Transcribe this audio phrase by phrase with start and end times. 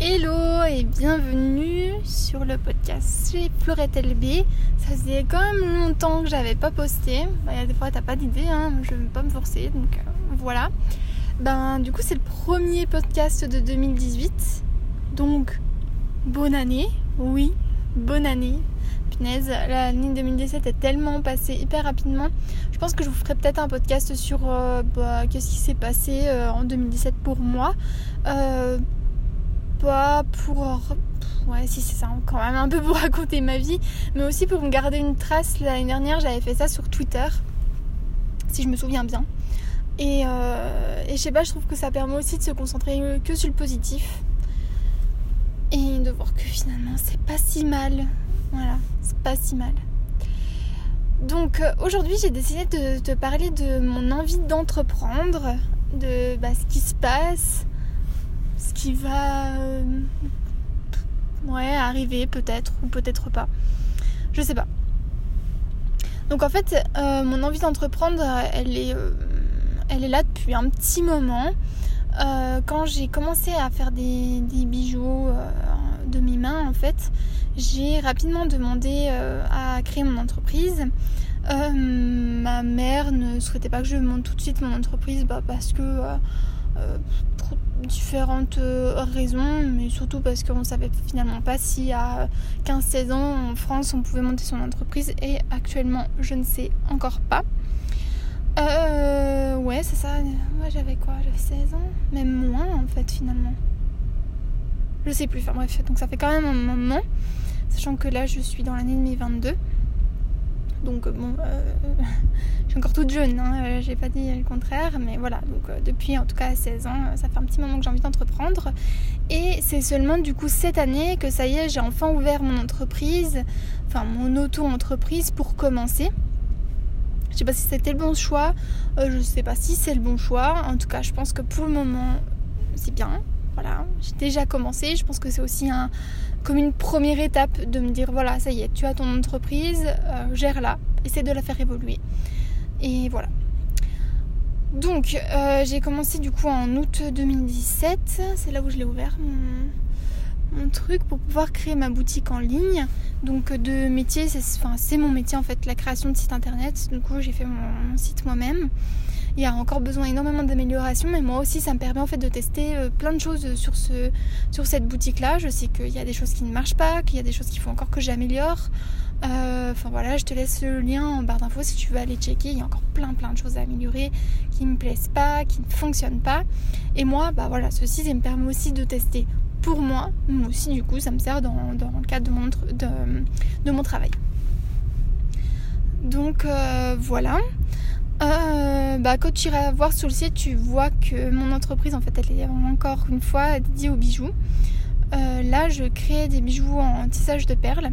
[0.00, 4.44] Hello et bienvenue sur le podcast chez Florette LB.
[4.76, 7.26] Ça faisait quand même longtemps que j'avais pas posté.
[7.44, 8.74] Bah, des fois t'as pas d'idée, hein.
[8.82, 10.68] je vais pas me forcer, donc euh, voilà.
[11.40, 14.32] Ben du coup c'est le premier podcast de 2018.
[15.16, 15.58] Donc
[16.24, 16.86] bonne année,
[17.18, 17.52] oui,
[17.96, 18.60] bonne année.
[19.10, 22.28] Punaise, l'année 2017 est tellement passée hyper rapidement.
[22.70, 25.74] Je pense que je vous ferai peut-être un podcast sur euh, bah, qu'est-ce qui s'est
[25.74, 27.74] passé euh, en 2017 pour moi
[29.78, 30.80] pas pour.
[31.46, 33.80] Ouais, si c'est ça, quand même un peu pour raconter ma vie,
[34.14, 35.60] mais aussi pour me garder une trace.
[35.60, 37.26] L'année dernière, j'avais fait ça sur Twitter,
[38.48, 39.24] si je me souviens bien.
[39.98, 43.20] Et, euh, et je sais pas, je trouve que ça permet aussi de se concentrer
[43.24, 44.20] que sur le positif.
[45.72, 48.06] Et de voir que finalement, c'est pas si mal.
[48.52, 49.72] Voilà, c'est pas si mal.
[51.22, 55.56] Donc euh, aujourd'hui, j'ai décidé de te parler de mon envie d'entreprendre,
[55.92, 57.66] de bah, ce qui se passe,
[58.58, 60.02] ce qui va euh,
[61.48, 63.48] arriver peut-être ou peut-être pas.
[64.32, 64.66] Je sais pas.
[66.28, 69.10] Donc en fait, euh, mon envie d'entreprendre, elle est, euh,
[69.88, 71.52] elle est là depuis un petit moment.
[72.66, 75.28] quand j'ai commencé à faire des, des bijoux
[76.06, 77.12] de mes mains, en fait,
[77.56, 79.08] j'ai rapidement demandé
[79.50, 80.84] à créer mon entreprise.
[81.48, 85.72] ma mère ne souhaitait pas que je monte tout de suite mon entreprise bah, parce
[85.72, 85.82] que
[87.86, 92.28] différentes euh, raisons, mais surtout parce qu'on ne savait finalement pas si à
[92.64, 97.20] 15-16 ans en France on pouvait monter son entreprise et actuellement je ne sais encore
[97.20, 97.42] pas.
[98.58, 100.08] Euh, ouais, c'est ça.
[100.58, 101.14] Moi j'avais quoi?
[101.22, 101.90] J'avais 16 ans?
[102.12, 103.54] Même moins en fait finalement.
[105.06, 105.40] Je sais plus.
[105.40, 107.00] Enfin bref, donc ça fait quand même un moment.
[107.70, 109.54] Sachant que là je suis dans l'année de mes 22.
[110.84, 111.72] Donc euh, bon, euh,
[112.66, 115.82] je suis encore toute jeune, hein, euh, j'ai pas dit le contraire, mais voilà, donc
[115.84, 118.72] depuis en tout cas 16 ans, ça fait un petit moment que j'ai envie d'entreprendre.
[119.30, 122.58] Et c'est seulement du coup cette année que ça y est, j'ai enfin ouvert mon
[122.58, 123.44] entreprise,
[123.88, 126.10] enfin mon auto-entreprise pour commencer.
[127.30, 128.54] Je sais pas si c'était le bon choix,
[128.96, 131.66] je sais pas si c'est le bon choix, en tout cas je pense que pour
[131.66, 132.14] le moment
[132.74, 133.20] c'est bien,
[133.60, 134.94] voilà, j'ai déjà commencé.
[134.94, 135.90] Je pense que c'est aussi un,
[136.42, 139.84] comme une première étape de me dire voilà, ça y est, tu as ton entreprise,
[139.86, 141.98] euh, gère-la, essaie de la faire évoluer.
[142.80, 143.28] Et voilà.
[144.72, 148.22] Donc, euh, j'ai commencé du coup en août 2017.
[148.36, 149.16] C'est là où je l'ai ouvert
[150.72, 152.86] truc pour pouvoir créer ma boutique en ligne.
[153.22, 156.88] Donc, de métier, c'est mon métier en fait, la création de site internet.
[156.90, 158.70] Du coup, j'ai fait mon site moi-même
[159.38, 162.16] il y a encore besoin énormément d'amélioration, mais moi aussi ça me permet en fait
[162.16, 164.10] de tester euh, plein de choses sur, ce,
[164.50, 165.38] sur cette boutique là.
[165.38, 167.30] Je sais qu'il y a des choses qui ne marchent pas, qu'il y a des
[167.30, 168.58] choses qu'il faut encore que j'améliore.
[169.24, 172.16] Euh, enfin voilà, je te laisse le lien en barre d'infos si tu veux aller
[172.16, 172.50] checker.
[172.50, 174.10] Il y a encore plein plein de choses à améliorer
[174.50, 176.42] qui ne me plaisent pas, qui ne fonctionnent pas.
[176.96, 179.24] Et moi, bah voilà, ceci ça me permet aussi de tester
[179.68, 180.10] pour moi,
[180.48, 184.10] aussi du coup ça me sert dans, le cadre de mon, de, mon travail.
[186.02, 187.36] Donc euh, voilà.
[188.22, 192.00] Euh, bah, quand tu iras voir sur le site, tu vois que mon entreprise, en
[192.00, 194.30] fait, elle est encore une fois dédiée aux bijoux.
[195.12, 197.90] Euh, là, je crée des bijoux en tissage de perles.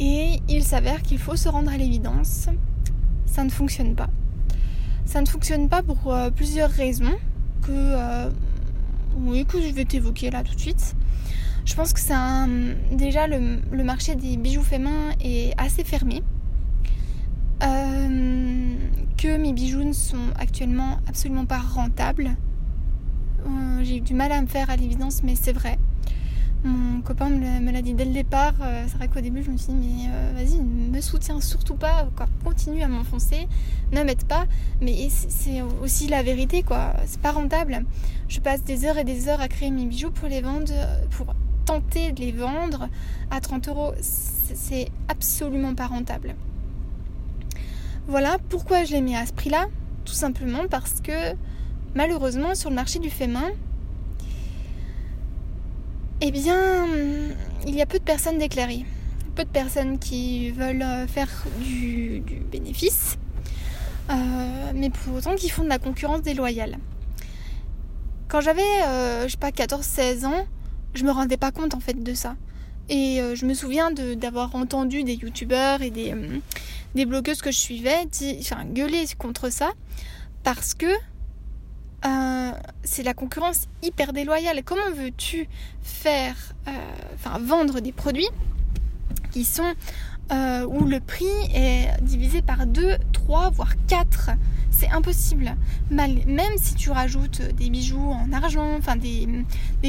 [0.00, 2.48] Et il s'avère qu'il faut se rendre à l'évidence.
[3.26, 4.10] Ça ne fonctionne pas.
[5.04, 7.16] Ça ne fonctionne pas pour plusieurs raisons
[7.62, 8.28] que,
[9.16, 10.94] oui, que je vais t'évoquer là tout de suite.
[11.64, 12.14] Je pense que c'est
[12.96, 16.22] déjà le, marché des bijoux faits main est assez fermé.
[17.62, 18.76] Euh,
[19.16, 22.36] que mes bijoux ne sont actuellement absolument pas rentables.
[23.46, 25.78] Euh, j'ai eu du mal à me faire à l'évidence, mais c'est vrai.
[26.64, 28.54] Mon copain me l'a dit dès le départ.
[28.60, 31.76] Euh, c'est vrai qu'au début, je me suis dit, mais vas-y, ne me soutiens surtout
[31.76, 32.08] pas.
[32.16, 32.26] Quoi.
[32.44, 33.48] Continue à m'enfoncer.
[33.92, 34.46] Ne m'aide pas.
[34.80, 36.94] Mais c'est aussi la vérité, quoi.
[37.06, 37.84] C'est pas rentable.
[38.28, 40.72] Je passe des heures et des heures à créer mes bijoux pour les vendre,
[41.10, 41.26] pour
[41.64, 42.88] tenter de les vendre
[43.30, 43.92] à 30 euros.
[44.00, 46.34] C'est absolument pas rentable.
[48.08, 49.66] Voilà pourquoi je l'ai mis à ce prix-là.
[50.04, 51.34] Tout simplement parce que
[51.94, 53.50] malheureusement sur le marché du fait main,
[56.20, 56.86] eh bien,
[57.66, 58.84] il y a peu de personnes déclarées.
[59.36, 61.28] Peu de personnes qui veulent euh, faire
[61.60, 63.16] du, bénéfice,
[64.10, 66.78] euh, mais pour autant qui font de la concurrence déloyale.
[68.26, 70.46] Quand j'avais, euh, je sais pas, 14-16 ans,
[70.94, 72.34] je me rendais pas compte en fait de ça.
[72.90, 76.14] Et je me souviens d'avoir entendu des youtubeurs et des,
[77.04, 78.06] blogueuses que je suivais
[78.72, 79.72] gueuler contre ça
[80.42, 80.86] parce que
[82.06, 82.52] euh,
[82.84, 84.62] c'est la concurrence hyper déloyale.
[84.64, 85.48] Comment veux-tu
[85.82, 86.36] faire,
[86.68, 86.72] euh,
[87.40, 88.28] vendre des produits
[89.32, 89.74] qui sont
[90.30, 94.30] euh, où le prix est divisé par 2, 3 voire 4
[94.70, 95.56] c'est impossible.
[95.90, 99.26] même si tu rajoutes des bijoux en argent, enfin des,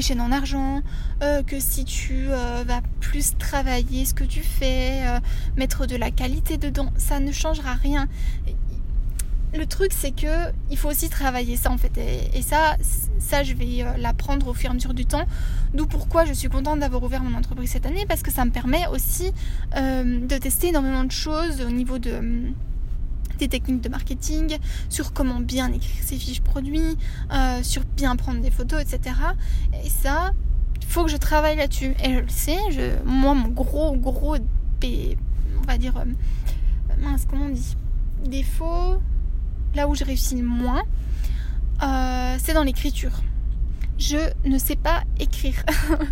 [0.02, 0.82] chaînes en argent,
[1.20, 5.04] que si tu vas plus travailler ce que tu fais,
[5.58, 8.08] mettre de la qualité dedans, ça ne changera rien.
[9.54, 12.78] Le truc c'est que il faut aussi travailler ça en fait et, ça
[13.20, 15.26] ça je vais l'apprendre au fur et à mesure du temps.
[15.74, 18.52] D'où pourquoi je suis contente d'avoir ouvert mon entreprise cette année parce que ça me
[18.52, 19.32] permet aussi
[19.76, 22.52] de tester énormément de choses au niveau de
[23.40, 24.58] des techniques de marketing,
[24.90, 26.98] sur comment bien écrire ses fiches produits,
[27.32, 29.16] euh, sur bien prendre des photos, etc.
[29.84, 30.34] Et ça,
[30.82, 31.96] il faut que je travaille là-dessus.
[32.04, 32.58] Et je le sais,
[33.06, 36.06] moi, mon gros, gros, on va dire, euh,
[37.02, 37.76] mince, comment on dit?
[38.26, 39.02] Défaut,
[39.76, 40.84] là où je réussis le moins,
[41.84, 43.22] euh, c'est dans l'écriture.
[43.98, 45.64] Je ne sais pas écrire.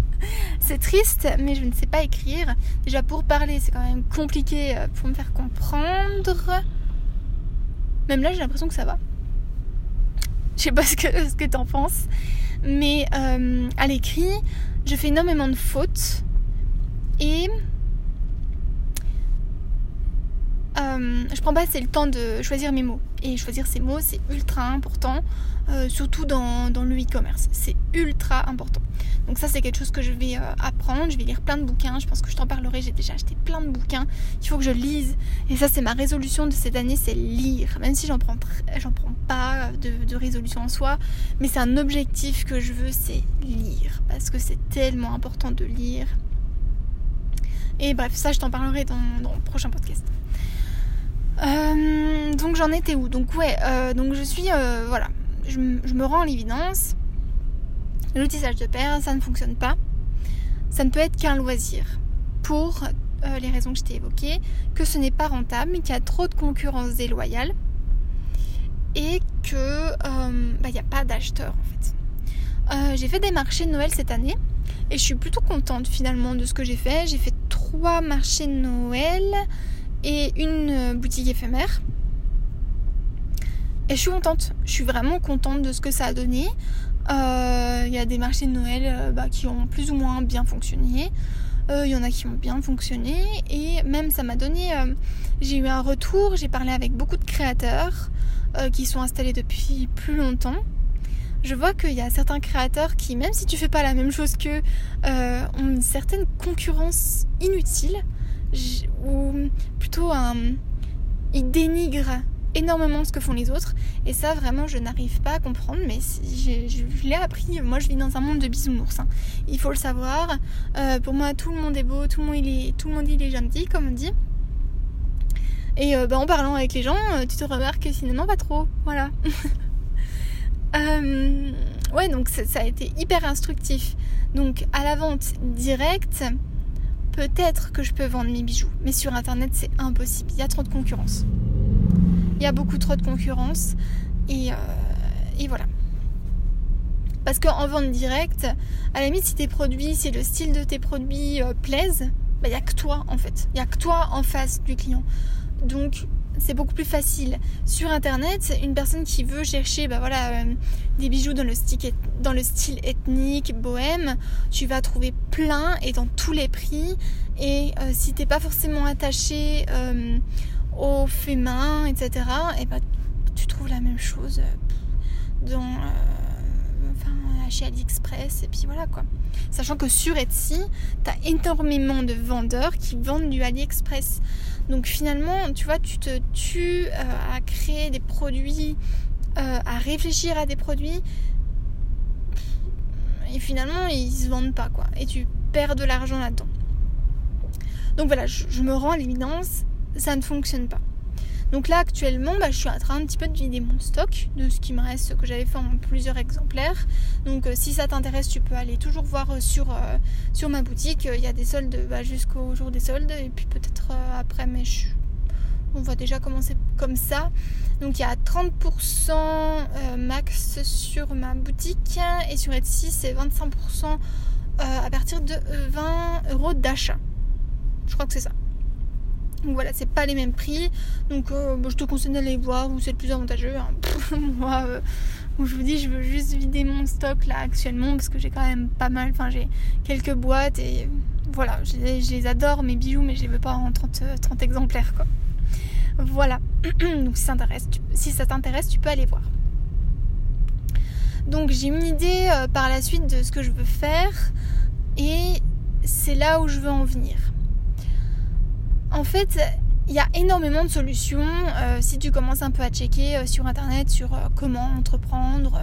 [0.60, 2.54] c'est triste, mais je ne sais pas écrire.
[2.84, 6.64] Déjà pour parler, c'est quand même compliqué pour me faire comprendre.
[8.10, 8.98] Même là, j'ai l'impression que ça va.
[10.58, 12.08] Je sais pas ce que, ce que t'en penses.
[12.64, 14.34] Mais euh, à l'écrit,
[14.86, 16.24] je fais énormément de fautes.
[17.20, 17.48] Et
[20.80, 23.00] euh, je prends pas assez le temps de choisir mes mots.
[23.24, 25.24] Et choisir ces mots, c'est ultra important.
[25.70, 27.50] Euh, surtout dans, dans le e-commerce.
[27.52, 28.80] C'est ultra important.
[29.28, 31.64] Donc ça c'est quelque chose que je vais euh, apprendre, je vais lire plein de
[31.64, 34.08] bouquins, je pense que je t'en parlerai, j'ai déjà acheté plein de bouquins,
[34.42, 35.18] il faut que je lise.
[35.50, 37.78] Et ça c'est ma résolution de cette année, c'est lire.
[37.82, 40.98] Même si j'en prends, prends pas de, résolution en soi,
[41.42, 44.02] mais c'est un objectif que je veux, c'est lire.
[44.08, 46.08] Parce que c'est tellement important de lire.
[47.82, 50.06] Et bref, ça je t'en parlerai dans, le prochain podcast.
[51.44, 53.10] Euh, donc j'en étais où?
[53.10, 53.56] Donc ouais,
[53.94, 54.50] donc je suis
[54.88, 55.10] voilà,
[55.48, 56.96] je, me rends à l'évidence,
[58.16, 59.76] le tissage de perles, ça ne fonctionne pas.
[60.70, 61.86] Ça ne peut être qu'un loisir.
[62.44, 62.84] Pour
[63.26, 64.40] euh, les raisons que je t'ai évoquées,
[64.76, 67.54] que ce n'est pas rentable, qu'il y a trop de concurrence déloyale
[68.96, 71.96] et que euh, bah, il n'y a pas d'acheteurs en fait.
[72.76, 74.36] Euh, j'ai fait des marchés de Noël cette année
[74.92, 77.08] et je suis plutôt contente finalement de ce que j'ai fait.
[77.08, 79.24] J'ai fait trois marchés de Noël
[80.04, 81.82] et une boutique éphémère.
[83.90, 86.48] Et je suis contente, je suis vraiment contente de ce que ça a donné.
[87.10, 90.22] Euh, il y a des marchés de Noël euh, bah, qui ont plus ou moins
[90.22, 91.10] bien fonctionné.
[91.70, 93.16] Euh, il y en a qui ont bien fonctionné.
[93.50, 94.72] Et même ça m'a donné...
[95.40, 98.10] j'ai eu un retour, j'ai parlé avec beaucoup de créateurs
[98.74, 100.56] qui sont installés depuis plus longtemps.
[101.44, 104.12] Je vois qu'il y a certains créateurs qui, même si tu fais pas la même
[104.12, 104.62] chose qu'eux,
[105.04, 108.04] ont une certaine concurrence inutile.
[109.06, 109.50] Ou
[109.80, 110.36] plutôt un...
[111.34, 112.22] Ils dénigrent
[112.58, 113.76] énormément ce que font les autres.
[114.06, 115.80] Et ça, vraiment, je n'arrive pas à comprendre.
[115.88, 117.62] Mais je, l'ai appris.
[117.62, 119.00] Moi, je vis dans un monde de bisounours.
[119.00, 119.08] Hein.
[119.48, 120.38] Il faut le savoir.
[120.78, 122.96] Euh, pour moi, tout le monde est beau, tout le monde, il est, tout le
[122.96, 124.12] monde il est gentil, comme on dit.
[125.78, 128.38] Et euh, bah, en parlant avec les gens, euh, tu te remarques que finalement, pas
[128.38, 128.68] trop.
[128.84, 129.12] Voilà.
[131.94, 133.96] ouais, donc ça a été hyper instructif.
[134.34, 136.24] Donc, à la vente directe,
[137.18, 138.70] peut-être que je peux vendre mes bijoux.
[138.86, 140.32] Mais sur Internet, c'est impossible.
[140.32, 141.26] Il y a trop de concurrence
[142.40, 143.76] il y a beaucoup trop de concurrence.
[144.30, 144.56] Et, euh,
[145.48, 145.66] voilà.
[147.26, 148.46] Parce qu'en vente directe,
[148.94, 152.10] à la limite, si tes produits, si le style de tes produits euh, plaisent,
[152.42, 153.50] bah, il n'y a que toi en fait.
[153.54, 155.04] Il n'y a que toi en face du client.
[155.66, 156.06] Donc
[156.40, 157.38] c'est beaucoup plus facile.
[157.66, 160.54] Sur internet, une personne qui veut chercher bah, euh,
[161.00, 161.54] des bijoux dans le,
[162.44, 164.18] style, ethnique, bohème,
[164.52, 166.96] tu vas trouver plein et dans tous les prix.
[167.40, 169.66] Et si t'es pas forcément attaché
[170.78, 171.38] au fait
[171.88, 172.26] etc.
[172.60, 172.78] Et bah
[173.36, 177.12] tu trouves la même chose euh, dans euh, enfin,
[177.50, 179.04] chez AliExpress et puis voilà quoi.
[179.52, 180.60] Sachant que sur Etsy,
[181.04, 184.22] tu as énormément de vendeurs qui vendent du AliExpress.
[184.70, 188.76] Donc finalement, tu vois, tu te tues euh, à créer des produits,
[189.36, 191.04] à réfléchir à des produits
[193.34, 194.86] et finalement ils se vendent pas quoi.
[195.00, 196.48] Et tu perds de l'argent là-dedans.
[197.98, 199.64] Donc voilà, je me rends à l'évidence,
[199.96, 200.80] ça ne fonctionne pas.
[201.52, 204.30] Donc là actuellement bah, je suis en train un petit peu de vider mon stock
[204.36, 206.88] de ce qui me reste, que j'avais fait en plusieurs exemplaires.
[207.26, 209.98] Donc euh, si ça t'intéresse tu peux aller toujours voir euh, sur, euh,
[210.34, 211.08] sur ma boutique.
[211.14, 213.88] Il y a des soldes bah, jusqu'au jour des soldes et puis peut-être
[214.18, 214.64] après mais
[215.74, 217.32] on va déjà commencer comme ça.
[217.80, 222.00] Donc il y a 30% max sur ma boutique
[222.30, 223.98] et sur Etsy c'est 25%
[224.60, 225.36] à partir de
[225.70, 226.98] 20 euros d'achat.
[227.86, 228.32] Je crois que c'est ça.
[229.44, 230.72] Donc voilà, c'est pas les mêmes prix.
[231.10, 233.56] Donc euh, je te conseille d'aller voir où c'est le plus avantageux.
[233.56, 233.70] Hein.
[234.18, 234.82] Moi, euh,
[235.40, 238.46] je vous dis, je veux juste vider mon stock là actuellement parce que j'ai quand
[238.46, 239.10] même pas mal.
[239.12, 239.48] Enfin, j'ai
[239.84, 240.90] quelques boîtes et
[241.32, 244.94] voilà, je, les adore mes bijoux, mais je les veux pas en 30, 30 exemplaires
[244.96, 245.06] quoi.
[246.00, 246.40] Voilà.
[246.80, 249.22] Donc si ça t'intéresse, tu, peux aller voir.
[251.28, 254.32] Donc j'ai une idée euh, par la suite de ce que je veux faire
[254.98, 255.42] et
[255.84, 257.16] c'est là où je veux en venir.
[258.92, 259.40] En fait,
[259.88, 263.26] il y a énormément de solutions euh, si tu commences un peu à checker euh,
[263.26, 265.60] sur internet sur comment entreprendre,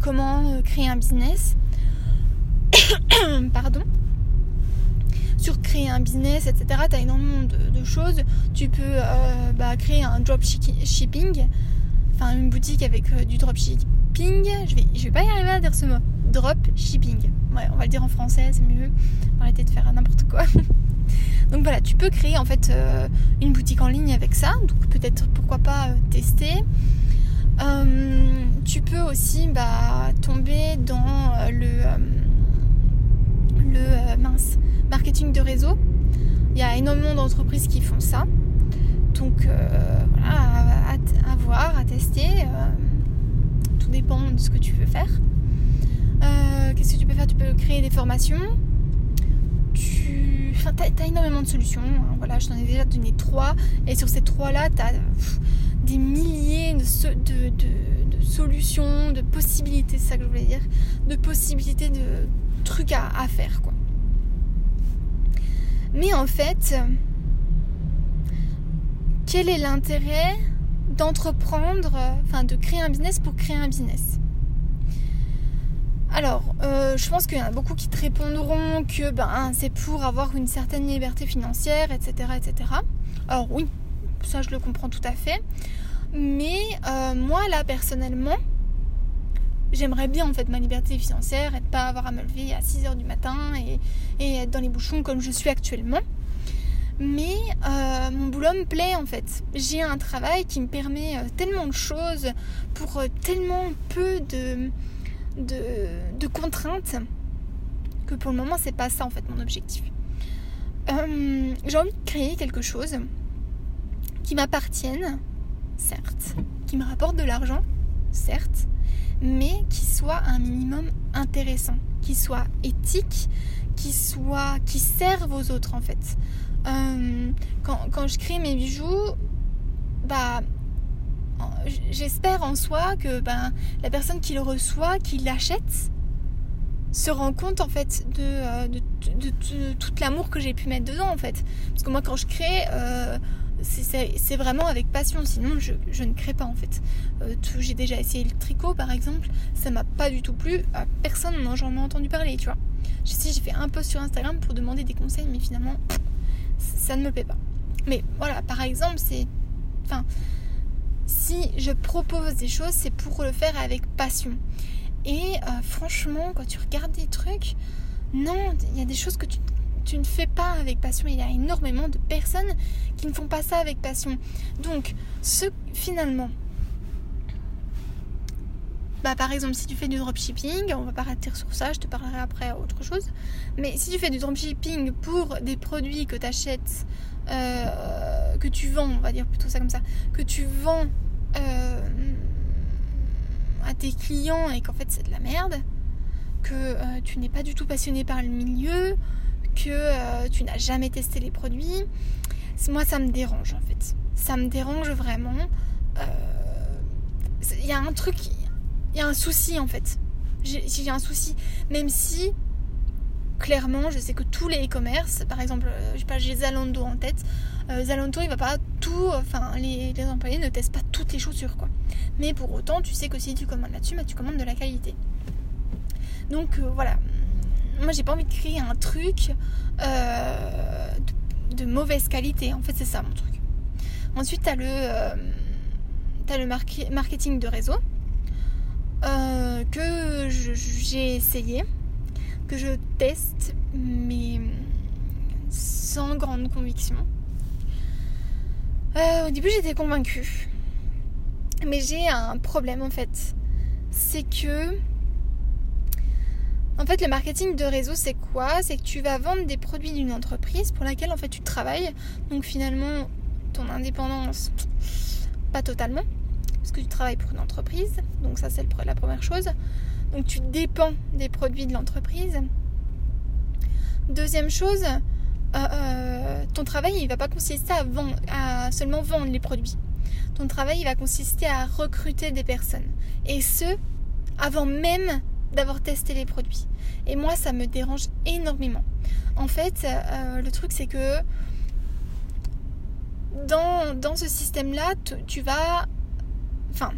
[0.00, 1.56] comment créer un business.
[3.52, 3.82] Pardon
[5.38, 6.80] sur créer un business, etc.
[6.90, 8.22] Tu as énormément de, choses.
[8.54, 11.46] Tu peux euh, bah, créer un dropshipping,
[12.14, 14.44] enfin une boutique avec euh, du dropshipping.
[14.66, 15.98] Je vais, je vais pas y arriver à dire ce mot.
[16.40, 17.30] Dropshipping.
[17.56, 18.90] Ouais, on va le dire en français, c'est mieux.
[19.40, 20.42] Arrêter de faire n'importe quoi.
[21.50, 23.08] Donc voilà, tu peux créer en fait euh,
[23.42, 24.52] une boutique en ligne avec ça.
[24.60, 26.64] Donc peut-être pourquoi pas tester.
[28.64, 31.82] tu peux aussi bah, tomber dans le,
[33.72, 34.58] le mince
[34.90, 35.78] marketing de réseau.
[36.52, 38.24] Il y a énormément d'entreprises qui font ça.
[39.14, 40.96] Donc euh, voilà,
[41.30, 42.42] à, voir, à tester.
[42.42, 42.66] Euh,
[43.78, 45.08] tout dépend de ce que tu veux faire.
[46.22, 47.26] Euh, qu'est-ce que tu peux faire?
[47.26, 48.40] Tu peux créer des formations.
[49.74, 51.80] Tu enfin, as, énormément de solutions.
[51.80, 52.16] Hein.
[52.18, 53.54] Voilà, je t'en ai déjà donné trois.
[53.86, 54.92] Et sur ces trois-là, tu as
[55.84, 60.60] des milliers de, de, solutions, de possibilités, c'est ça que je voulais dire.
[61.08, 62.28] De possibilités de
[62.64, 63.72] trucs à, à faire, quoi.
[65.94, 66.74] Mais en fait,
[69.26, 70.36] quel est l'intérêt
[70.96, 71.92] d'entreprendre,
[72.24, 74.18] enfin de créer un business pour créer un business?
[76.18, 79.70] Alors, euh, je pense qu'il y en a beaucoup qui te répondront que ben, c'est
[79.70, 82.70] pour avoir une certaine liberté financière, etc., etc.
[83.28, 83.68] Alors oui,
[84.24, 85.40] ça je le comprends tout à fait.
[86.12, 86.58] Mais
[86.88, 88.36] euh, moi là personnellement,
[89.70, 92.96] j'aimerais bien en fait ma liberté financière et pas avoir à me lever à 6h
[92.96, 93.36] du matin
[94.18, 96.00] et, être dans les bouchons comme je suis actuellement.
[96.98, 99.44] Mais euh, mon boulot me plaît en fait.
[99.54, 102.32] J'ai un travail qui me permet tellement de choses
[102.74, 104.72] pour tellement peu de,
[105.38, 106.96] de, contraintes
[108.06, 109.84] que pour le moment c'est pas ça en fait mon objectif.
[111.66, 112.98] J'ai envie de créer quelque chose
[114.22, 115.18] qui m'appartienne,
[115.76, 116.34] certes,
[116.66, 117.62] qui me rapporte de l'argent,
[118.10, 118.66] certes,
[119.20, 123.28] mais qui soit un minimum intéressant, qui soit éthique,
[123.76, 126.16] qui soit qui serve aux autres en fait.
[126.66, 129.12] Euh, quand, je crée mes bijoux,
[130.06, 130.40] bah
[131.90, 133.52] j'espère en soi que ben,
[133.82, 135.90] la personne qui le reçoit, qui l'achète,
[136.92, 139.30] se rend compte en fait de, euh, de,
[139.78, 141.44] tout l'amour que j'ai pu mettre dedans en fait.
[141.70, 143.18] Parce que moi quand je crée, euh,
[143.62, 146.80] c'est vraiment avec passion, sinon je, ne crée pas en fait.
[147.22, 150.62] Euh, j'ai déjà essayé le tricot par exemple, ça m'a pas du tout plu,
[151.02, 152.56] personne n'en j'en ai entendu parler, tu vois.
[153.04, 155.74] Je j'ai fait un post sur Instagram pour demander des conseils, mais finalement,
[156.58, 157.36] ça ne me plaît pas.
[157.86, 159.26] Mais voilà, par exemple, c'est.
[159.84, 160.04] Enfin,
[161.28, 164.30] si je propose des choses, c'est pour le faire avec passion.
[165.04, 167.54] Et euh, franchement, quand tu regardes des trucs,
[168.14, 169.26] non, il y a des choses que
[169.84, 171.06] tu ne fais pas avec passion.
[171.06, 172.54] Il y a énormément de personnes
[172.96, 174.16] qui ne font pas ça avec passion.
[174.62, 175.44] Donc, ce,
[175.74, 176.30] finalement,
[179.04, 181.78] bah, par exemple, si tu fais du dropshipping, on va pas arrêter sur ça, je
[181.78, 183.06] te parlerai après autre chose.
[183.58, 186.86] Mais si tu fais du dropshipping pour des produits que tu achètes,
[187.28, 189.82] euh, que tu vends, on va dire plutôt ça comme ça,
[190.14, 190.86] que tu vends
[191.36, 191.80] euh,
[193.64, 195.56] à tes clients et qu'en fait c'est de la merde,
[196.42, 198.96] que euh, tu n'es pas du tout passionné par le milieu,
[199.54, 201.84] que euh, tu n'as jamais testé les produits.
[202.70, 203.94] Moi, ça me dérange en fait.
[204.14, 205.34] Ça me dérange vraiment.
[207.60, 208.16] Il y a un truc,
[208.92, 209.98] il y a un souci en fait.
[210.42, 211.36] J'ai un souci,
[211.70, 212.32] même si
[213.38, 216.96] clairement, je sais que tous les e-commerce, par exemple, je sais pas, j'ai Zalando en
[216.96, 217.22] tête.
[217.84, 218.56] Zalando, il va pas
[219.14, 221.68] enfin, les, employés ne testent pas toutes les chaussures, quoi.
[222.18, 224.54] Mais pour autant, tu sais que si tu commandes là-dessus, bah, tu commandes de la
[224.54, 224.94] qualité.
[226.30, 226.98] Donc voilà,
[227.82, 229.32] moi j'ai pas envie de créer un truc
[229.80, 230.90] euh,
[231.56, 232.52] de, mauvaise qualité.
[232.52, 233.40] En fait, c'est ça mon truc.
[234.16, 235.14] Ensuite, tu as le, euh,
[236.36, 236.46] le
[236.90, 237.76] marketing de réseau
[239.04, 241.64] euh, que j'ai essayé,
[242.48, 244.40] que je teste, mais
[245.50, 246.96] sans grande conviction.
[249.26, 250.48] Au début, j'étais convaincue.
[251.66, 253.34] Mais j'ai un problème en fait.
[253.90, 254.76] C'est que
[256.80, 258.62] en fait, le marketing de réseau, c'est quoi?
[258.62, 261.92] C'est que tu vas vendre des produits d'une entreprise pour laquelle en fait tu travailles.
[262.30, 263.08] Donc finalement,
[263.52, 264.52] ton indépendance,
[265.52, 266.04] pas totalement,
[266.58, 267.96] parce que tu travailles pour une entreprise.
[268.22, 269.48] Donc ça, c'est la première chose.
[270.12, 272.38] Donc tu dépends des produits de l'entreprise.
[274.08, 274.84] Deuxième chose,
[276.54, 279.76] ton travail, il va pas consister à, vendre, à seulement vendre les produits.
[280.34, 282.86] Ton travail, il va consister à recruter des personnes.
[283.26, 283.76] Et ce,
[284.38, 285.20] avant même
[285.52, 286.66] d'avoir testé les produits.
[287.06, 288.84] Et moi, ça me dérange énormément.
[289.36, 289.86] En fait,
[290.42, 291.16] le truc, c'est que
[293.46, 294.94] dans, dans ce système-là,
[295.26, 295.86] tu vas...
[296.72, 296.92] Enfin,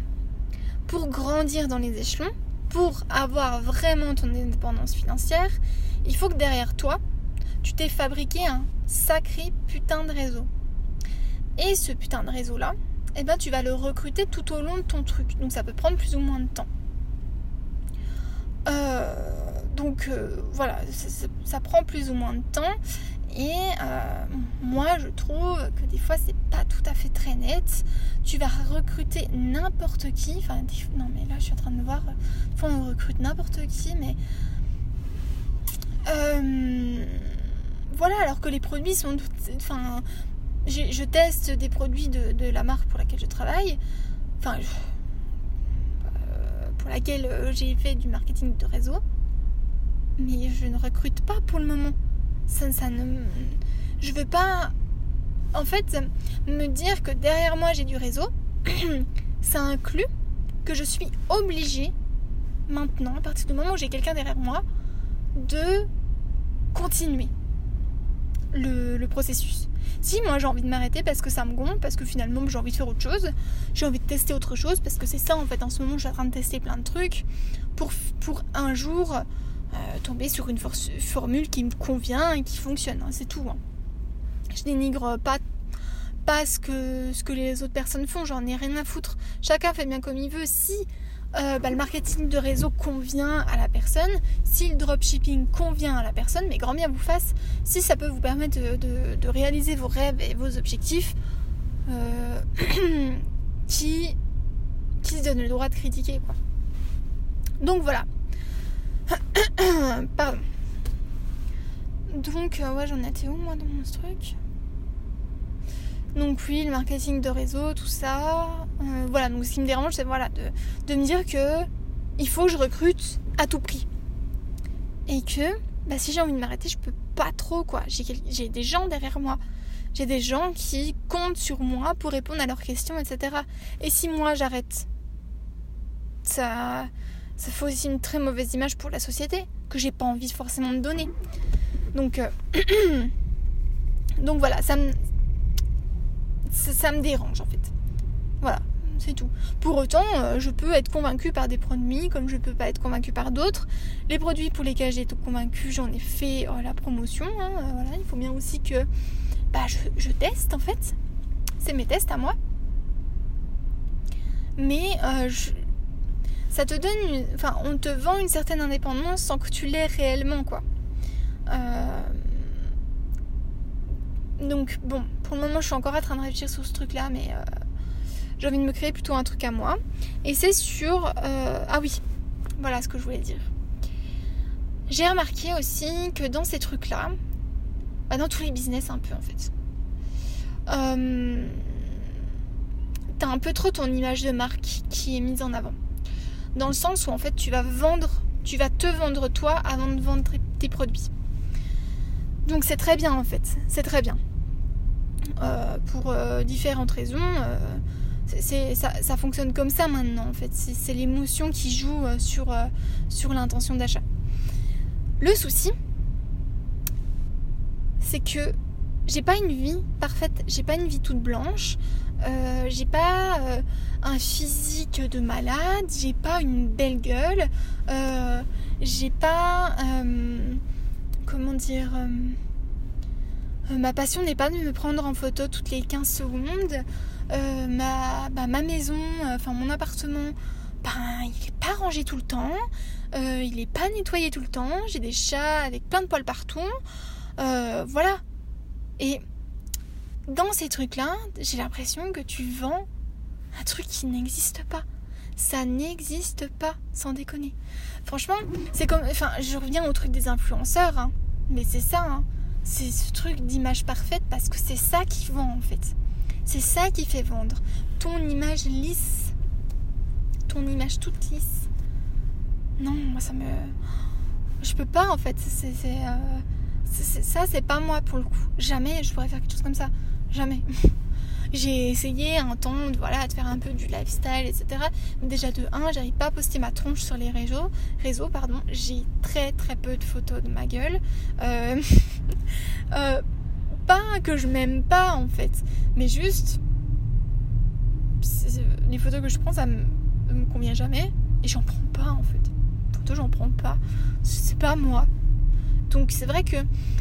[0.87, 2.31] pour grandir dans les échelons,
[2.69, 5.49] pour avoir vraiment ton indépendance financière,
[6.05, 6.99] il faut que derrière toi,
[7.63, 10.45] tu t'es fabriqué un sacré putain de réseau.
[11.57, 12.73] Et ce putain de réseau-là,
[13.15, 15.37] eh ben, tu vas le recruter tout au long de ton truc.
[15.39, 16.67] Donc ça peut prendre plus ou moins de temps.
[18.67, 19.15] Euh,
[19.75, 20.79] donc euh, voilà,
[21.43, 22.61] ça, prend plus ou moins de temps.
[23.35, 24.25] Et euh,
[24.61, 27.85] moi, je trouve que des fois, c'est pas tout à fait très net.
[28.23, 30.35] Tu vas recruter n'importe qui.
[30.37, 30.61] Enfin,
[30.97, 32.01] non, mais là, je suis en train de voir.
[32.03, 34.15] Des fois, on recrute n'importe qui, mais.
[37.93, 39.17] Voilà, alors que les produits sont.
[39.55, 40.01] Enfin,
[40.67, 43.77] je teste des produits de, la marque pour laquelle je travaille.
[44.39, 44.57] Enfin,
[46.05, 48.99] euh, pour laquelle j'ai fait du marketing de réseau.
[50.19, 51.91] Mais je ne recrute pas pour le moment
[52.51, 53.21] ça, ça ne.
[53.99, 54.71] Je veux pas.
[55.53, 55.97] En fait,
[56.47, 58.29] me dire que derrière moi j'ai du réseau,
[59.41, 60.05] ça inclut
[60.63, 61.91] que je suis obligée,
[62.69, 64.63] maintenant, à partir du moment où j'ai quelqu'un derrière moi,
[65.35, 65.87] de
[66.73, 67.27] continuer
[68.53, 69.67] le, processus.
[70.01, 72.57] Si moi j'ai envie de m'arrêter parce que ça me gonfle, parce que finalement j'ai
[72.57, 73.29] envie de faire autre chose,
[73.73, 75.95] j'ai envie de tester autre chose, parce que c'est ça en fait, en ce moment
[75.95, 77.25] je suis en train de tester plein de trucs
[77.75, 79.13] pour, pour un jour
[79.73, 83.01] euh, tomber sur une formule qui me convient et qui fonctionne.
[83.03, 83.45] Hein, c'est tout.
[83.49, 83.57] Hein.
[84.53, 85.37] Je dénigre pas,
[86.25, 89.17] pas ce, que, ce que les autres personnes font, j'en ai rien à foutre.
[89.41, 90.45] Chacun fait bien comme il veut.
[90.45, 90.75] Si
[91.39, 94.11] euh, bah, le marketing de réseau convient à la personne,
[94.43, 97.33] si le dropshipping convient à la personne, mais grand bien vous fasse,
[97.63, 101.15] si ça peut vous permettre de, réaliser vos rêves et vos objectifs,
[101.89, 102.41] euh,
[103.67, 104.15] qui,
[105.03, 106.19] se donne le droit de critiquer.
[106.25, 106.35] Quoi.
[107.61, 108.05] Donc voilà,
[110.17, 110.39] Pardon.
[112.13, 114.35] Donc, euh, ouais, j'en étais où moi dans mon truc?
[116.15, 118.47] Donc, oui, le marketing de réseau, tout ça.
[118.81, 120.29] Euh, voilà, donc ce qui me dérange, c'est voilà,
[120.87, 121.63] de, me dire que
[122.19, 123.87] il faut que je recrute à tout prix.
[125.07, 127.83] Et que, bah, si j'ai envie de m'arrêter, je peux pas trop, quoi.
[127.87, 129.37] J'ai des gens derrière moi.
[129.93, 133.35] J'ai des gens qui comptent sur moi pour répondre à leurs questions, etc.
[133.81, 134.87] Et si moi j'arrête,
[136.23, 136.87] ça
[137.41, 140.71] ça fait aussi une très mauvaise image pour la société que j'ai pas envie forcément
[140.73, 141.09] de donner.
[141.95, 142.29] Donc, euh,
[144.19, 144.91] donc voilà, ça me,
[146.51, 147.71] ça, me dérange en fait.
[148.41, 148.59] Voilà,
[148.99, 149.29] c'est tout.
[149.59, 152.79] Pour autant, euh, je peux être convaincue par des produits comme je peux pas être
[152.79, 153.67] convaincue par d'autres.
[154.09, 157.25] Les produits pour lesquels j'ai été convaincue, j'en ai fait euh, la promotion.
[157.39, 158.85] Hein, voilà, il faut bien aussi que
[159.51, 159.65] bah,
[159.97, 160.95] je, teste en fait.
[161.59, 162.35] C'est mes tests à moi.
[164.57, 164.97] Mais
[166.49, 170.43] ça te donne, enfin, on te vend une certaine indépendance sans que tu l'aies réellement,
[170.43, 170.61] quoi.
[171.49, 172.01] Euh,
[174.41, 177.09] donc bon, pour le moment, je suis encore en train de réfléchir sur ce truc-là,
[177.09, 177.43] mais euh,
[178.39, 179.77] j'ai envie de me créer plutôt un truc à moi.
[180.25, 182.01] Et c'est sur, euh, ah oui,
[182.59, 183.39] voilà ce que je voulais dire.
[184.89, 187.11] J'ai remarqué aussi que dans ces trucs-là,
[188.09, 189.51] bah, dans tous les business un peu en fait,
[193.19, 195.73] t'as un peu trop ton image de marque qui est mise en avant
[196.55, 198.09] dans le sens où en fait tu vas vendre,
[198.43, 201.09] tu vas te vendre toi avant de vendre tes produits.
[202.47, 204.17] Donc c'est très bien en fait, c'est très bien.
[205.41, 210.51] Euh, pour euh, différentes raisons, euh, ça, fonctionne comme ça maintenant en fait.
[210.53, 212.55] C'est, l'émotion qui joue sur,
[213.09, 214.01] sur l'intention d'achat.
[215.19, 215.71] Le souci,
[217.99, 218.53] c'est que
[219.07, 221.77] j'ai pas une vie parfaite, j'ai pas une vie toute blanche,
[222.67, 223.39] j'ai pas
[224.03, 227.47] un physique de malade, j'ai pas une belle gueule,
[228.81, 229.75] j'ai pas.
[231.25, 231.91] comment dire.
[233.77, 236.83] Ma passion n'est pas de me prendre en photo toutes les 15 secondes.
[237.29, 240.31] ma, bah, ma maison, enfin mon appartement,
[240.83, 240.91] ben,
[241.23, 242.53] il est pas rangé tout le temps.
[243.15, 244.69] il est pas nettoyé tout le temps.
[244.87, 246.59] J'ai des chats avec plein de poils partout.
[247.37, 248.19] voilà.
[248.99, 249.21] Et
[250.27, 252.87] dans ces trucs-là, j'ai l'impression que tu vends
[253.59, 254.83] un truc qui n'existe pas.
[255.35, 257.55] Ça n'existe pas, sans déconner.
[258.05, 258.35] Franchement,
[258.73, 259.01] c'est comme.
[259.09, 261.11] Enfin, je reviens au truc des influenceurs, hein.
[261.49, 262.23] mais c'est ça, hein.
[262.63, 265.95] C'est ce truc d'image parfaite parce que c'est ça qui vend en fait.
[266.45, 267.55] C'est ça qui fait vendre.
[267.99, 269.33] Ton image lisse,
[270.47, 271.69] ton image toute lisse.
[272.79, 273.45] Non, moi ça me.
[274.61, 275.35] Je peux pas en fait.
[275.85, 276.39] Euh,
[276.93, 278.47] ça, c'est pas moi pour le coup.
[278.57, 279.89] Jamais je pourrais faire quelque chose comme ça.
[280.29, 280.61] Jamais.
[281.53, 284.65] J'ai essayé un temps de, voilà, de faire un peu du lifestyle, etc.
[285.21, 287.69] déjà de 1, j'arrive pas à poster ma tronche sur les réseaux.
[288.01, 288.61] réseaux pardon.
[288.67, 290.99] J'ai très très peu de photos de ma gueule.
[291.41, 291.81] Euh,
[292.93, 293.21] euh,
[293.85, 295.51] pas que je m'aime pas en fait,
[295.95, 296.59] mais juste
[298.89, 299.83] les photos que je prends ça me,
[300.31, 301.11] me convient jamais
[301.43, 302.51] et j'en prends pas en fait.
[302.93, 303.77] Photos j'en prends pas.
[304.23, 305.05] C'est pas moi.
[305.91, 306.57] Donc c'est vrai que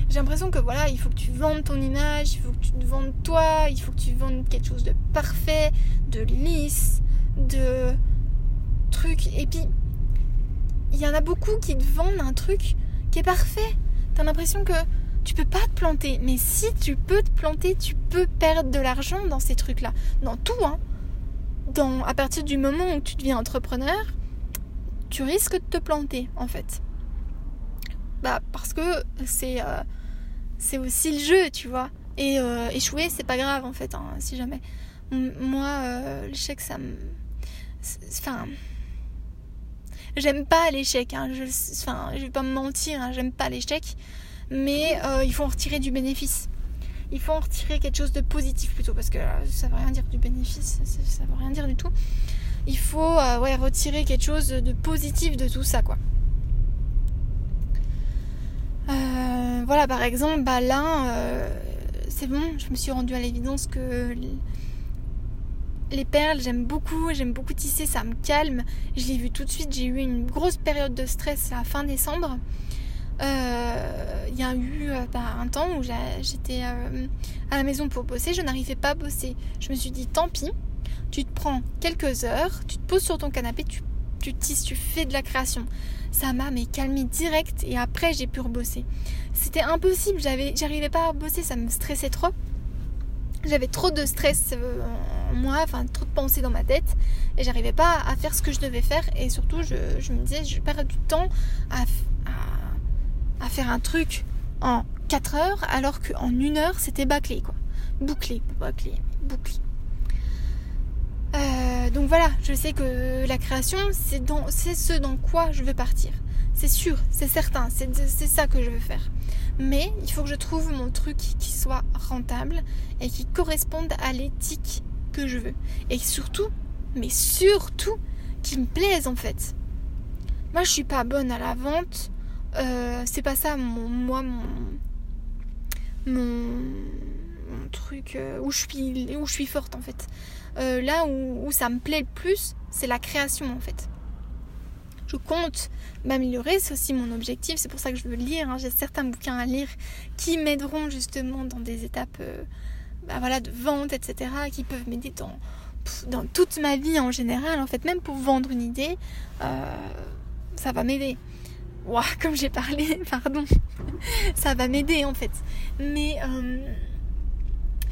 [0.09, 2.73] j'ai l'impression que voilà, il faut que tu vendes ton image, il faut que tu
[2.73, 5.71] te vendes toi, il faut que tu vendes quelque chose de parfait,
[6.09, 7.01] de lisse,
[7.37, 7.95] de
[8.91, 9.29] truc.
[9.39, 9.61] Et puis,
[10.93, 12.75] il y en a beaucoup qui te vendent un truc
[13.11, 13.77] qui est parfait.
[14.15, 14.73] T'as l'impression que
[15.25, 16.19] tu peux pas te planter.
[16.23, 19.93] Mais si tu peux te planter, tu peux perdre de l'argent dans ces trucs-là.
[20.23, 20.79] Dans tout, hein.
[21.75, 24.05] Dans, à partir du moment où tu deviens entrepreneur,
[25.09, 26.83] tu risques de te planter, en fait.
[28.23, 29.83] Bah, parce que c'est euh,
[30.59, 31.91] c'est aussi le jeu, tu vois.
[32.19, 34.61] Et euh, échouer, c'est pas grave en fait, hein, si jamais.
[35.11, 36.97] Moi, euh, l'échec, ça me.
[38.19, 38.47] Enfin.
[40.17, 43.97] J'aime pas l'échec, hein, je, enfin, je vais pas me mentir, hein, j'aime pas l'échec.
[44.51, 46.49] Mais il faut en retirer du bénéfice.
[47.13, 50.03] Il faut en retirer quelque chose de positif plutôt, parce que ça veut rien dire
[50.11, 51.91] du bénéfice, ça, ça veut rien dire du tout.
[52.67, 55.97] Il faut ouais, retirer quelque chose de positif de tout ça, quoi.
[58.91, 61.49] Euh, voilà, par exemple, bah là, euh,
[62.09, 64.15] c'est bon, je me suis rendue à l'évidence que
[65.93, 68.65] les perles, j'aime beaucoup, j'aime beaucoup tisser, ça me calme.
[68.97, 71.85] Je l'ai vu tout de suite, j'ai eu une grosse période de stress à fin
[71.85, 72.39] décembre.
[73.23, 78.35] Euh, il y a eu bah, un temps où j'étais à la maison pour bosser,
[78.35, 79.37] je n'arrivais pas à bosser.
[79.61, 80.51] Je me suis dit, tant pis,
[81.11, 83.83] tu te prends quelques heures, tu te poses sur ton canapé, tu,
[84.21, 85.67] tu tisses, tu fais de la création
[86.11, 88.85] ça m'a mais calmé direct et après j'ai pu rebosser.
[89.33, 92.29] C'était impossible, j'arrivais pas à bosser, ça me stressait trop.
[93.45, 94.83] J'avais trop de stress euh,
[95.33, 96.97] en moi, enfin trop de pensées dans ma tête
[97.39, 100.45] et j'arrivais pas à faire ce que je devais faire et surtout je, me disais
[100.45, 101.29] je perds du temps
[101.71, 101.85] à,
[103.43, 104.25] à, faire un truc
[104.61, 107.55] en 4 heures alors qu'en 1 heure c'était bâclé quoi.
[108.01, 108.93] Bouclé, bâclé,
[109.23, 109.55] bouclé.
[111.91, 116.11] Euh, donc voilà, je sais que la création, c'est, ce dans quoi je veux partir.
[116.55, 119.11] C'est sûr, c'est certain, c'est, c'est ça que je veux faire.
[119.59, 122.63] Mais il faut que je trouve mon truc qui soit rentable
[123.01, 125.55] et qui corresponde à l'éthique que je veux.
[125.89, 126.49] Et surtout,
[126.95, 127.97] mais surtout,
[128.43, 129.55] qui me plaise en fait.
[130.53, 132.11] Moi, je suis pas bonne à la vente.
[132.57, 134.43] Euh, c'est pas ça, mon, moi, mon,
[136.07, 136.47] mon,
[137.71, 140.07] truc euh, où je suis, où je suis forte en fait.
[140.59, 143.89] Euh, là où, ça me plaît le plus, c'est la création en fait.
[145.07, 145.71] Je compte
[146.05, 148.49] m'améliorer, c'est aussi mon objectif, c'est pour ça que je veux lire.
[148.49, 148.59] Hein.
[148.59, 149.69] J'ai certains bouquins à lire
[150.17, 152.45] qui m'aideront justement dans des étapes euh,
[153.07, 155.13] bah voilà, de vente, etc., qui peuvent m'aider
[156.09, 157.59] dans, toute ma vie en général.
[157.59, 158.97] En fait, même pour vendre une idée,
[159.41, 161.17] ça va m'aider.
[161.87, 163.45] Ouah, comme j'ai parlé, pardon,
[164.35, 165.33] ça va m'aider en fait.
[165.79, 166.19] Mais,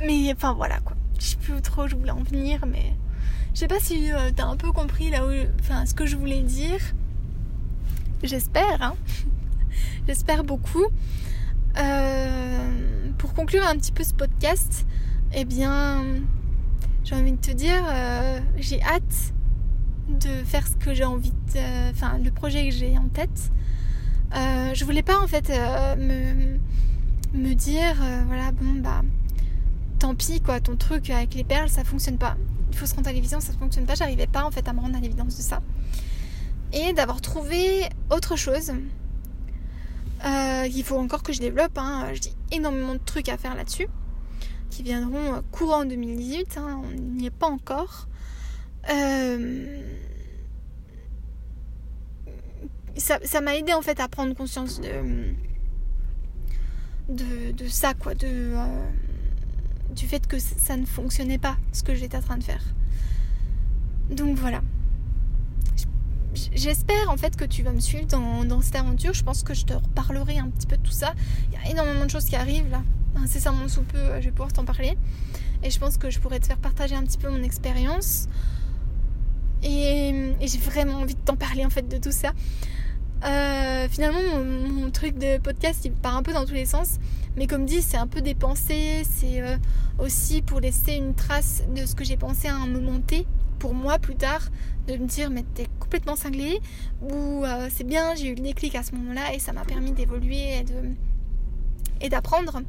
[0.04, 2.94] mais enfin voilà quoi je sais plus trop où je voulais en venir, mais
[3.54, 5.30] je sais pas si euh, t'as un peu compris là où,
[5.60, 6.80] enfin, ce que je voulais dire.
[8.22, 8.94] J'espère, hein.
[10.06, 10.86] J'espère beaucoup.
[11.76, 14.86] Euh, pour conclure un petit peu ce podcast,
[15.34, 16.04] eh bien,
[17.04, 19.34] j'ai envie de te dire, euh, j'ai hâte
[20.08, 23.50] de faire ce que j'ai envie de, enfin, le projet que j'ai en tête.
[24.32, 25.50] je voulais pas en fait
[25.98, 26.58] me,
[27.34, 29.02] me dire, voilà, bon bah
[29.98, 32.36] tant pis quoi, ton truc avec les perles ça fonctionne pas.
[32.70, 33.94] Il faut se rendre à l'évidence, ça fonctionne pas.
[33.94, 35.60] J'arrivais pas en fait à me rendre à l'évidence de ça.
[36.72, 38.72] Et d'avoir trouvé autre chose.
[40.24, 41.76] Euh, il faut encore que je développe.
[41.78, 42.08] Hein.
[42.12, 43.88] J'ai énormément de trucs à faire là-dessus.
[44.70, 46.58] Qui viendront euh, courant 2018.
[46.58, 46.82] Hein.
[46.84, 48.06] On n'y est pas encore.
[48.90, 49.82] Euh,
[52.96, 55.34] ça m'a aidé en fait à prendre conscience de,
[57.08, 58.14] de, de ça quoi.
[58.14, 58.54] De
[59.94, 62.62] du fait que ça ne fonctionnait pas ce que j'étais en train de faire.
[64.10, 64.62] Donc voilà.
[66.54, 69.12] J'espère en fait que tu vas me suivre dans, cette aventure.
[69.12, 71.14] Je pense que je te reparlerai un petit peu de tout ça.
[71.48, 72.82] Il y a énormément de choses qui arrivent là.
[73.16, 74.96] Incessamment sous peu, je vais pouvoir t'en parler.
[75.62, 78.28] Et je pense que je pourrais te faire partager un petit peu mon expérience.
[79.62, 82.32] Et, j'ai vraiment envie de t'en parler en fait de tout ça.
[83.24, 86.98] Euh, finalement, mon, truc de podcast, il part un peu dans tous les sens.
[87.36, 89.02] Mais comme dit, c'est un peu des pensées.
[89.08, 89.56] C'est euh,
[89.98, 93.26] aussi pour laisser une trace de ce que j'ai pensé à un moment T.
[93.58, 94.48] Pour moi, plus tard,
[94.86, 96.60] de me dire, mais t'es complètement cinglé.
[97.02, 99.92] Ou euh, c'est bien, j'ai eu le déclic à ce moment-là et ça m'a permis
[99.92, 100.64] d'évoluer
[102.00, 102.62] et d'apprendre.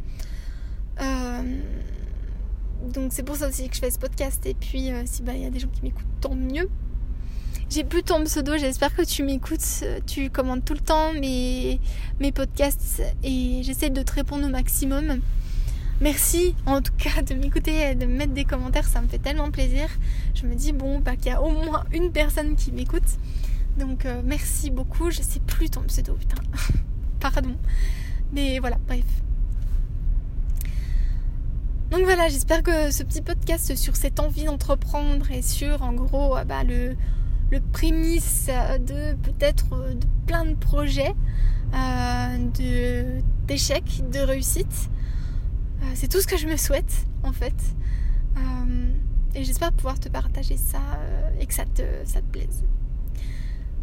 [2.94, 4.46] donc c'est pour ça aussi que je fais ce podcast.
[4.46, 6.70] Et puis si bah, y a des gens qui m'écoutent, tant mieux.
[7.70, 9.84] J'ai plus ton pseudo, j'espère que tu m'écoutes.
[10.08, 11.80] Tu commandes tout le temps mes,
[12.20, 15.20] mes podcasts et j'essaie de te répondre au maximum.
[16.02, 19.52] Merci en tout cas de m'écouter et de mettre des commentaires, ça me fait tellement
[19.52, 19.88] plaisir.
[20.34, 23.04] Je me dis bon bah qu'il y a au moins une personne qui m'écoute.
[23.78, 26.42] Donc euh, merci beaucoup, je sais plus ton pseudo, putain.
[27.20, 27.56] Pardon.
[28.34, 29.06] Mais voilà, bref.
[31.92, 36.36] Donc voilà, j'espère que ce petit podcast sur cette envie d'entreprendre et sur en gros
[36.48, 36.96] bah, le,
[37.52, 41.14] le prémisse de peut-être de plein de projets,
[41.74, 44.90] euh, d'échecs, de réussites.
[45.82, 47.56] Euh, c'est tout ce que je me souhaite en fait.
[48.38, 48.92] Euh,
[49.36, 50.82] et j'espère pouvoir te partager ça
[51.40, 52.64] et que ça te, ça te plaise.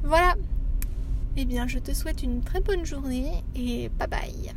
[0.02, 0.34] Voilà.
[1.38, 4.52] Eh bien, je te souhaite une très bonne journée et bye bye.